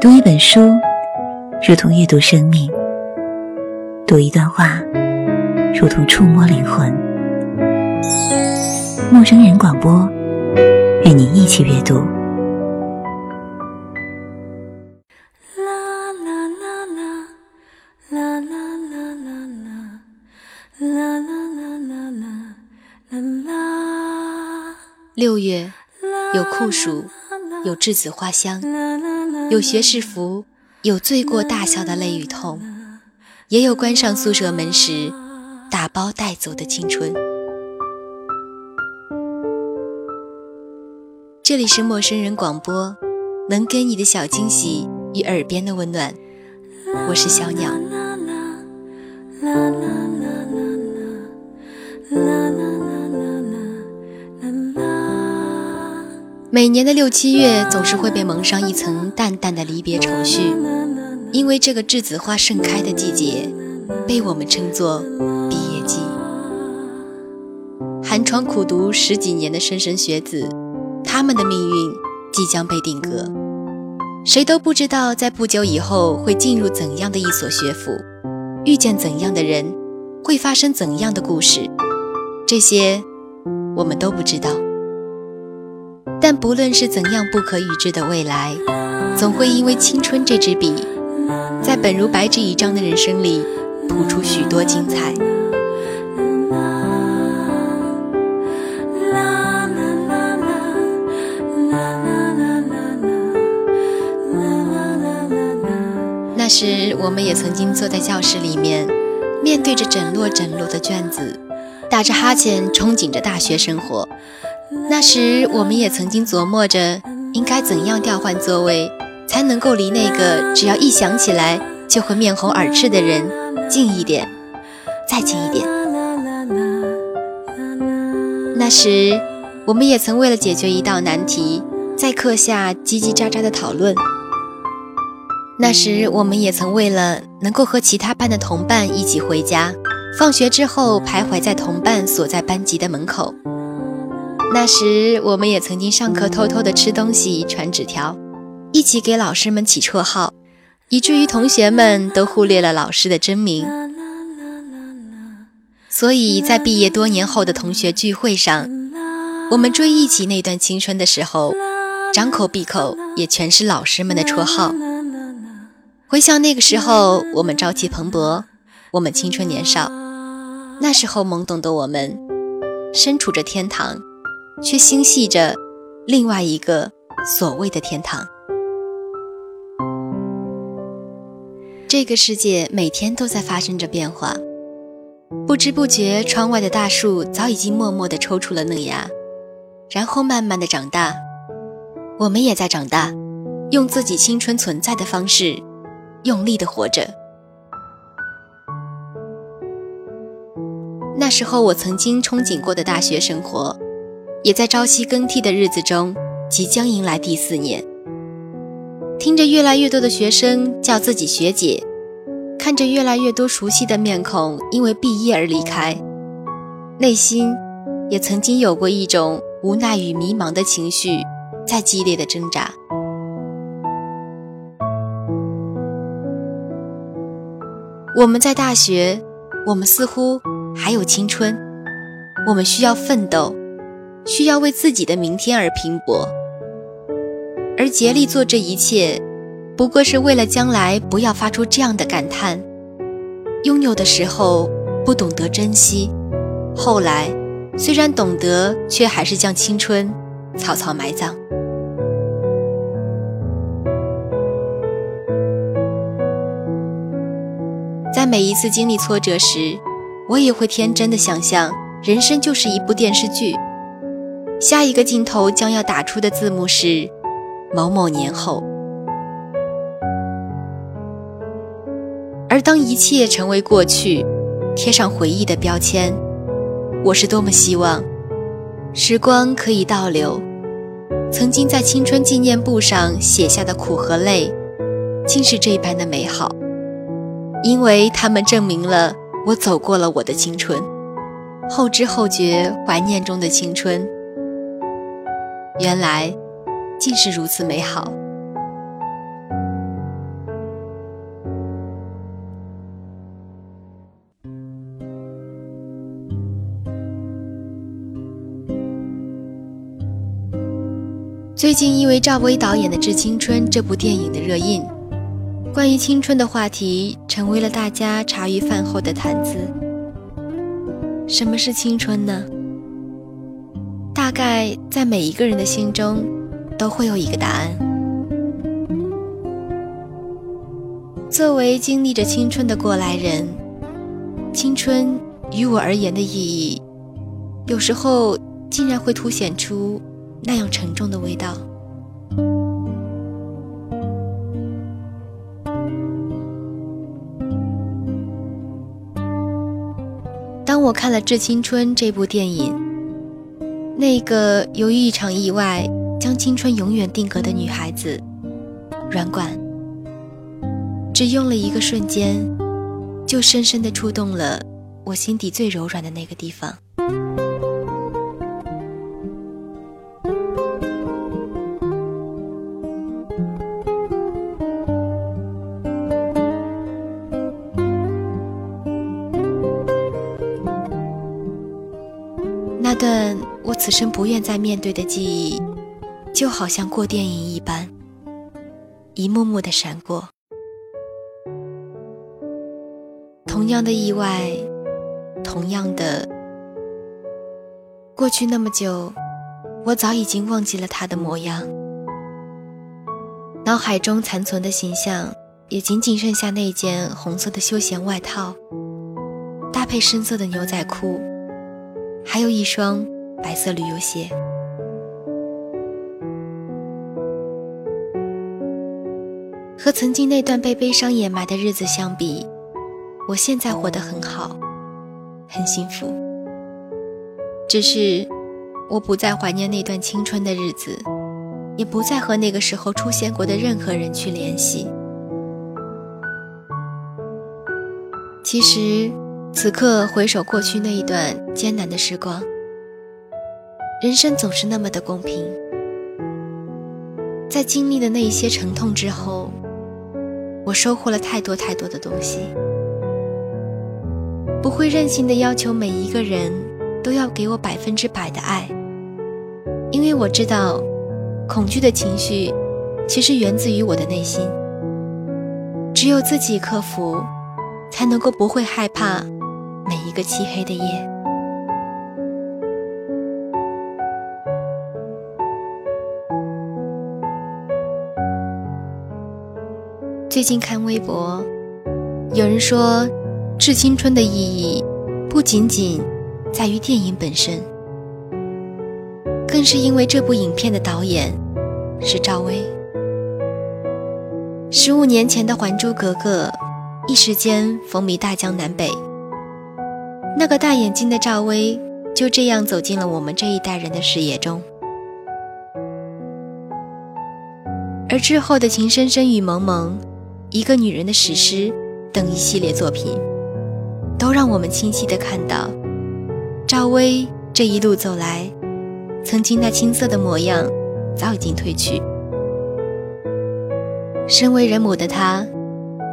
[0.00, 0.60] 读一本书，
[1.66, 2.70] 如同阅读生命；
[4.06, 4.80] 读一段话，
[5.74, 6.88] 如同触摸灵魂。
[9.10, 10.08] 陌生人广播，
[11.04, 12.00] 与你一起阅读。
[25.16, 25.72] 六月，
[26.34, 27.04] 有酷暑，
[27.64, 28.60] 有栀子花香，
[29.50, 30.44] 有学士服，
[30.82, 32.60] 有醉过大笑的泪与痛，
[33.48, 35.10] 也有关上宿舍门时
[35.70, 37.14] 打包带走的青春。
[41.42, 42.94] 这里是陌生人广播，
[43.48, 46.14] 能给你的小惊喜与耳边的温暖。
[47.08, 47.72] 我是小鸟。
[49.40, 49.70] 啦
[52.50, 52.87] 啦
[56.50, 60.40] 每年的六七月总是会被蒙上一层淡淡的离别愁绪，
[61.30, 63.52] 因为这个栀子花盛开的季节，
[64.06, 65.00] 被我们称作
[65.50, 65.98] 毕业季。
[68.02, 70.48] 寒窗苦读十几年的莘莘学子，
[71.04, 71.92] 他们的命运
[72.32, 73.30] 即将被定格。
[74.24, 77.90] 谁都不知道在不久以后会进入怎样的一所学府，
[78.64, 79.66] 遇见怎样的人，
[80.24, 81.68] 会发生怎样的故事，
[82.46, 83.02] 这些
[83.76, 84.48] 我们都不知道。
[86.30, 88.54] 但不论是怎样不可预知的未来，
[89.16, 90.74] 总会因为青春这支笔，
[91.62, 93.42] 在本如白纸一张的人生里，
[93.88, 95.14] 谱出许多精彩。
[106.36, 108.86] 那时，我们也曾经坐在教室里面，
[109.42, 111.40] 面对着整摞整摞的卷子，
[111.88, 114.06] 打着哈欠，憧憬着大学生活。
[114.90, 117.00] 那时，我们也曾经琢磨着
[117.34, 118.90] 应该怎样调换座位，
[119.26, 123.22] 才能够离那个只要一想起来就会面红耳赤的人
[123.68, 124.26] 近一点，
[125.08, 125.68] 再近一点。
[128.56, 129.20] 那时，
[129.66, 131.62] 我们也曾为了解决一道难题，
[131.96, 133.94] 在课下叽叽喳喳的讨论。
[135.60, 139.74] 那时，我们也曾为了能够和其他班的同伴一起回家，
[140.18, 143.34] 放学之后徘徊在同伴所在班级的门口。
[144.50, 148.16] 那时，我们也曾经上课偷偷的吃东西、传纸条，
[148.72, 150.32] 一起给老师们起绰号，
[150.88, 153.66] 以至于同学们都忽略了老师的真名。
[155.88, 158.68] 所以在毕业多年后的同学聚会上，
[159.50, 161.54] 我们追忆起那段青春的时候，
[162.12, 164.74] 张口闭口也全是老师们的绰号。
[166.08, 168.44] 回想那个时候，我们朝气蓬勃，
[168.92, 169.90] 我们青春年少，
[170.80, 172.18] 那时候懵懂的我们，
[172.94, 174.07] 身处着天堂。
[174.60, 175.54] 却心系着
[176.06, 176.90] 另外一个
[177.38, 178.26] 所谓的天堂。
[181.86, 184.34] 这个世界每天都在发生着变化，
[185.46, 189.08] 不知不觉，窗外的大树早已经默默地抽出了嫩芽，
[189.90, 191.14] 然后慢慢的长大。
[192.18, 193.12] 我们也在长大，
[193.70, 195.62] 用自己青春存在的方式，
[196.24, 197.08] 用力的活着。
[201.16, 203.78] 那时候，我曾经憧憬过的大学生活。
[204.44, 206.14] 也在朝夕更替的日子中，
[206.48, 207.84] 即将迎来第四年。
[209.18, 211.82] 听着越来越多的学生叫自己学姐，
[212.56, 215.96] 看着越来越多熟悉的面孔因为毕业而离开，
[216.98, 217.52] 内心
[218.08, 221.18] 也曾经有过一种无奈与迷茫的情绪
[221.66, 222.70] 在激烈的挣扎。
[228.16, 229.20] 我们在大学，
[229.66, 230.40] 我们似乎
[230.76, 231.56] 还有青春，
[232.46, 233.54] 我们需要奋斗。
[234.28, 236.28] 需要为自己的明天而拼搏，
[237.78, 239.18] 而竭力做这一切，
[239.74, 242.62] 不过是为了将来不要发出这样的感叹：
[243.64, 244.68] 拥有的时候
[245.02, 246.10] 不懂得珍惜，
[246.76, 247.28] 后来
[247.78, 250.12] 虽然懂得，却还是将青春
[250.58, 251.34] 草草埋葬。
[258.14, 259.78] 在每一次经历挫折时，
[260.28, 261.72] 我也会天真的想象，
[262.02, 263.54] 人生就是一部电视剧。
[264.60, 267.08] 下一个镜头将要打出的字幕是
[267.72, 268.60] 某某年后，
[272.48, 274.26] 而当一切成为过去，
[274.74, 276.12] 贴上回忆的标签，
[277.04, 278.02] 我是多么希望
[278.92, 280.40] 时光可以倒流，
[281.30, 284.52] 曾经在青春纪念簿上写下的苦和泪，
[285.24, 286.50] 竟是这般的美好，
[287.62, 289.14] 因为他们证明了
[289.46, 290.82] 我走过了我的青春，
[291.70, 294.17] 后知后觉，怀念中的青春。
[295.80, 296.34] 原来
[296.98, 298.12] 竟是如此美好。
[311.54, 314.84] 最近因为赵薇导演的致青春这部电影的热映
[315.74, 319.56] 关于青春的话题成为了大家茶余饭后的谈资。
[321.28, 322.57] 什么是青春呢？
[324.18, 326.26] 大概在每一个人的心中，
[326.76, 327.70] 都会有一个答案。
[331.30, 333.46] 作为经历着青春的过来人，
[334.52, 335.16] 青春
[335.52, 336.82] 于我而言的意义，
[337.68, 338.36] 有时候
[338.68, 340.02] 竟然会凸显出。
[340.42, 341.54] 那样沉重的味道。
[350.64, 352.87] 当我看了《致青春》这部电影，
[354.00, 355.84] 那个由于一场意外
[356.20, 358.16] 将青春永远定格的女孩子，
[359.10, 359.58] 软管，
[361.12, 362.36] 只用了一个瞬间，
[363.26, 364.62] 就深深的触动了
[365.04, 366.72] 我心底最柔软的那个地方。
[383.88, 385.58] 此生不愿再面对的记忆，
[386.34, 387.88] 就好像过电影一般，
[389.14, 390.28] 一幕幕的闪过。
[393.46, 394.52] 同样的意外，
[395.42, 396.28] 同样的
[398.14, 399.10] 过去那么久，
[399.86, 401.62] 我早已经忘记了他的模样，
[403.64, 405.32] 脑海中残存的形象
[405.70, 408.54] 也仅仅剩下那件红色的休闲外套，
[409.72, 411.18] 搭配深色的牛仔裤。
[412.22, 413.06] 还有一双
[413.42, 414.28] 白色旅游鞋。
[419.78, 422.46] 和曾经那段被悲伤掩埋的日子相比，
[423.28, 424.58] 我现在活得很好，
[425.48, 426.12] 很幸福。
[427.68, 428.26] 只是
[428.90, 430.98] 我不再怀念那段青春的日子，
[431.76, 434.86] 也不再和那个时候出现过的任何人去联系。
[438.44, 439.10] 其实。
[439.50, 442.40] 此刻回首过去那一段艰难的时光，
[444.00, 445.44] 人生总是那么的公平。
[447.50, 449.50] 在经历的那一些沉痛之后，
[450.64, 452.38] 我收获了太多太多的东西。
[454.62, 456.52] 不会任性的要求每一个人
[457.02, 458.68] 都要给我百分之百的爱，
[459.90, 460.80] 因为我知道，
[461.48, 462.54] 恐惧的情绪
[463.08, 464.48] 其实源自于我的内心。
[465.92, 467.20] 只有自己克服，
[467.90, 469.24] 才能够不会害怕。
[469.88, 471.17] 每一个漆黑的夜。
[480.38, 481.44] 最近看微博，
[482.32, 483.04] 有人说，
[483.58, 484.84] 《致青春》的意义
[485.28, 486.00] 不仅仅
[486.52, 487.60] 在于电影本身，
[489.48, 491.32] 更是因为这部影片的导演
[492.00, 492.64] 是赵薇。
[494.70, 496.44] 十五年前的《还珠格格》，
[497.08, 498.88] 一时间风靡大江南北。
[500.38, 501.76] 那个大眼睛的赵薇
[502.14, 504.62] 就这样走进了我们这一代人的视野中，
[508.08, 509.98] 而之后的《情深深雨蒙蒙》、
[510.50, 511.56] 《一个女人的史诗》
[512.10, 513.14] 等一系列作品，
[514.18, 515.68] 都让我们清晰地看到，
[516.66, 518.50] 赵薇这一路走来，
[519.22, 520.66] 曾经那青涩的模样
[521.14, 522.00] 早已经褪去。
[524.26, 525.46] 身为人母的她，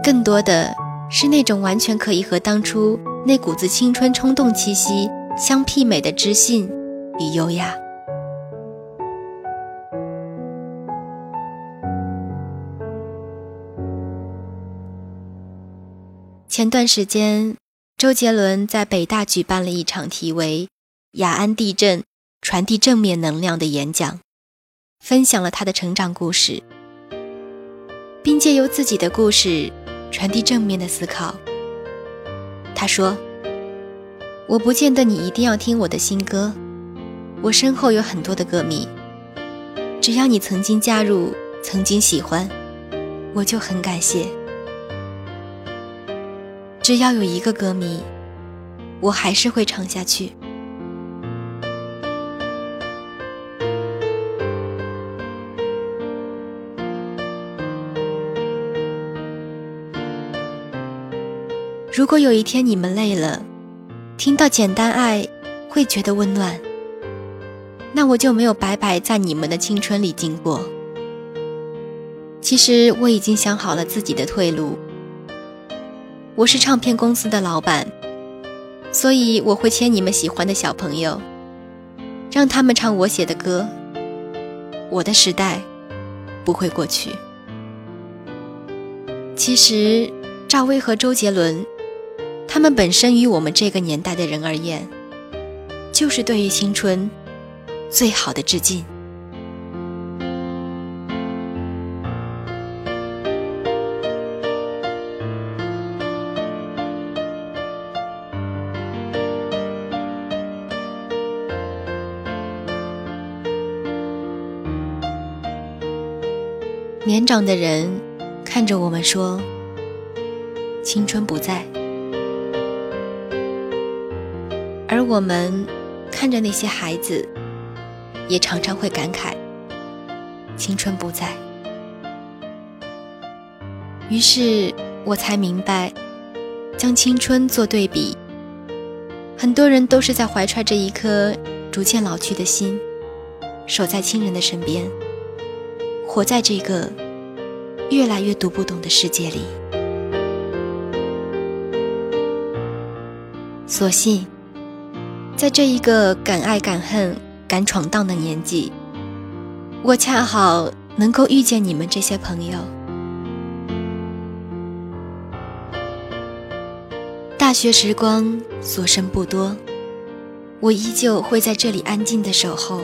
[0.04, 0.74] 更多的
[1.10, 3.00] 是那种完全可以和当初。
[3.26, 6.70] 那股子青春冲动气息相媲美的知性
[7.20, 7.74] 与优雅。
[16.56, 17.58] 前段时间，
[17.98, 20.70] 周杰伦在北大举办了一场题为
[21.20, 22.02] “雅安地震，
[22.42, 24.22] 传递正面能量”的演讲，
[25.04, 26.64] 分享了他的成长故事，
[28.24, 29.70] 并借由自己的故事
[30.10, 31.36] 传递正面的思考。
[32.74, 33.18] 他说
[34.48, 36.54] ：“我不见得你一定要听我的新歌，
[37.42, 38.88] 我身后有很多的歌迷。
[40.02, 42.50] 只要你曾经加入，曾经喜欢，
[43.34, 44.26] 我就很感谢。
[46.86, 48.00] 只要有一个歌迷，
[49.02, 50.34] 我还是会唱下去。
[61.92, 63.42] 如果有一天你们累了，
[64.16, 65.24] 听到《简单爱》
[65.68, 66.60] 会觉得温暖，
[67.94, 70.62] 那我就没有白白在你们的青春里经过。
[72.42, 74.78] 其实我已经想好了自己的退路。
[76.38, 77.88] 我是唱片公司的老板，
[78.92, 81.22] 所以我会签你们喜欢的小朋友，
[82.30, 83.66] 让他们唱我写的歌。
[84.92, 85.62] 我的时代
[86.44, 87.12] 不会过去。
[89.34, 90.12] 其实，
[90.46, 91.66] 赵薇和周杰伦，
[92.50, 94.86] 他们本身于我们这个年代的人而言，
[95.94, 97.10] 就是对于青春
[97.90, 98.84] 最好的致敬。
[117.36, 117.92] 年长的人
[118.46, 119.42] 看着我们说
[120.82, 121.66] ：“青春不在。”
[124.88, 125.68] 而我们
[126.10, 127.28] 看着那些孩子，
[128.30, 129.34] 也常常会感慨
[130.56, 131.34] ：“青春不在。”
[134.10, 134.74] 于是
[135.04, 135.92] 我才明白，
[136.78, 138.16] 将青春做对比，
[139.38, 141.36] 很多人都是在怀揣着一颗
[141.70, 142.80] 逐渐老去的心，
[143.68, 144.90] 守在亲人的身边。
[146.08, 146.90] 活在这个
[147.92, 149.42] 越来越读不懂的世界里，
[153.68, 154.26] 所幸
[155.38, 157.16] 在这一个敢爱敢恨、
[157.48, 158.72] 敢闯荡的年纪，
[159.84, 162.58] 我恰好能够遇见你们这些朋友。
[167.38, 169.56] 大学时光所剩不多，
[170.60, 172.82] 我依旧会在这里安静的守候。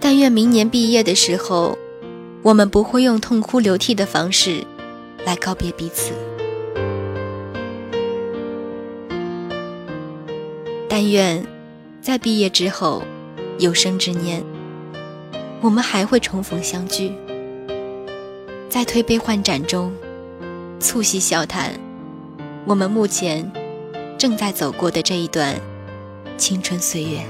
[0.00, 1.76] 但愿明年毕业的时候，
[2.42, 4.64] 我们不会用痛哭流涕的方式
[5.24, 6.12] 来告别彼此。
[10.88, 11.46] 但愿
[12.00, 13.02] 在毕业之后，
[13.58, 14.42] 有生之年，
[15.60, 17.12] 我们还会重逢相聚，
[18.68, 19.92] 在推杯换盏中
[20.80, 21.72] 促膝笑谈
[22.66, 23.50] 我们目前
[24.18, 25.54] 正在走过的这一段
[26.36, 27.20] 青春岁月。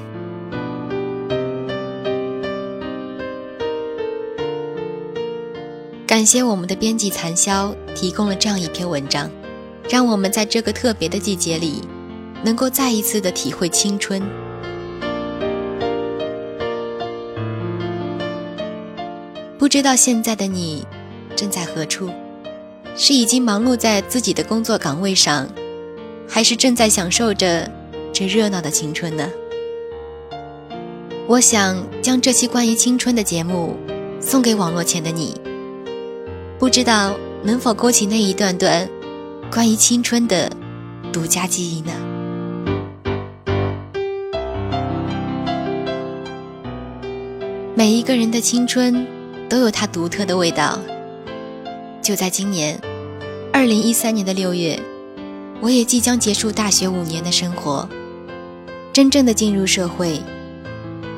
[6.23, 9.29] 感谢我们的编辑残潇提供了这样一篇文章，
[9.91, 11.83] 让我们在这个特别的季节里，
[12.45, 14.23] 能够再一次的体会青春。
[19.59, 20.87] 不知道现在的你
[21.35, 22.09] 正在何处？
[22.95, 25.49] 是已经忙碌在自己的工作岗位上，
[26.29, 27.69] 还是正在享受着
[28.13, 29.29] 这热闹的青春呢？
[31.27, 33.77] 我想将这期关于青春的节目
[34.21, 35.42] 送给网络前的你。
[36.63, 38.89] 不知道能否勾起那一段段
[39.51, 40.49] 关于青春的
[41.13, 41.91] 独家记忆呢？
[47.75, 49.05] 每一个人的青春
[49.49, 50.79] 都有它独特的味道。
[52.01, 52.81] 就在今年，
[53.53, 54.81] 二零一三年的六月，
[55.61, 57.89] 我也即将结束大学五年的生活，
[58.93, 60.23] 真正的进入社会，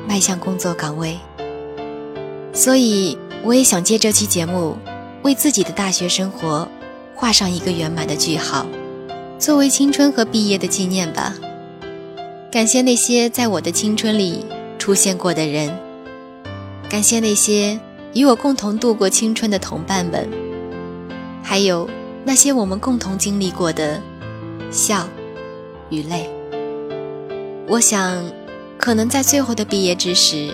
[0.07, 1.19] 迈向工作岗位。
[2.51, 4.75] 所以，我也想借这期节目。
[5.25, 6.67] 为自己的大学生活
[7.15, 8.63] 画上一个圆满的句号，
[9.39, 11.33] 作为青春和毕业的纪念吧。
[12.51, 14.45] 感谢那些在我的青春里
[14.77, 15.75] 出现过的人，
[16.87, 17.79] 感谢那些
[18.13, 20.29] 与我共同度过青春的同伴们，
[21.41, 21.89] 还有
[22.23, 23.99] 那些我们共同经历过的
[24.69, 25.09] 笑
[25.89, 26.29] 与泪。
[27.67, 28.23] 我想，
[28.77, 30.53] 可能在最后的毕业之时，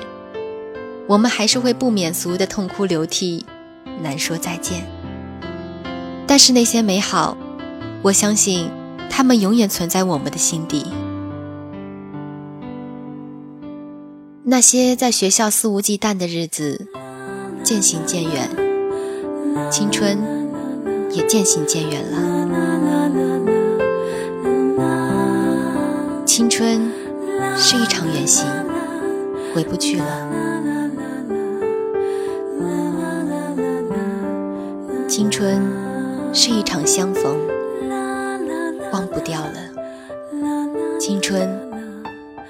[1.08, 3.46] 我们还是会不免俗的痛哭流涕。
[4.02, 4.86] 难说再见，
[6.26, 7.38] 但是那些美好，
[8.02, 8.70] 我相信
[9.10, 10.86] 它们永远存在我们的心底。
[14.44, 16.88] 那些在学校肆无忌惮的日子，
[17.64, 18.50] 渐行渐远，
[19.70, 20.18] 青春
[21.12, 22.18] 也渐行渐远了。
[26.26, 26.92] 青春
[27.56, 28.46] 是一场远行，
[29.54, 30.71] 回不去了。
[35.22, 35.62] 青春
[36.34, 37.38] 是一场相逢，
[38.92, 39.70] 忘不掉了；
[41.00, 41.48] 青春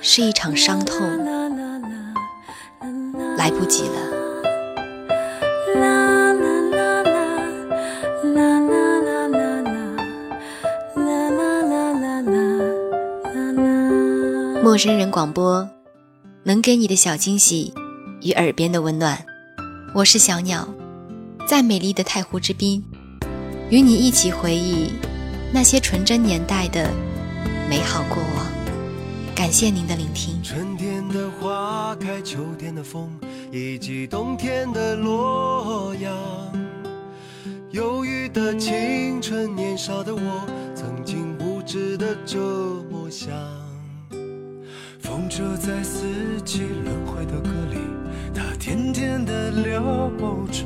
[0.02, 1.06] 是一场伤痛，
[3.36, 4.00] 来不及了。
[14.64, 15.68] 陌生人广播，
[16.44, 17.74] 能给你的小惊喜
[18.22, 19.26] 与耳边的温暖。
[19.94, 20.66] 我是小鸟。
[21.52, 22.82] 在美丽的太湖之滨，
[23.70, 24.94] 与你一起回忆
[25.54, 26.90] 那些纯真年代的
[27.70, 28.46] 美好过往。
[29.36, 30.42] 感谢您的聆听。
[30.42, 33.10] 春天的花开，秋天的风，
[33.52, 36.18] 以及冬天的洛阳。
[37.72, 43.30] 忧郁的青春，年少的我，曾经无知的这么想。
[45.02, 47.78] 风车在四季轮回的歌里，
[48.34, 48.42] 它。
[48.58, 50.10] 天天的流
[50.52, 50.66] 转，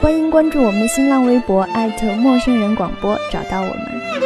[0.00, 1.66] 欢迎关注我们的新浪微博，@
[2.20, 4.25] 陌生人广播，找到我们。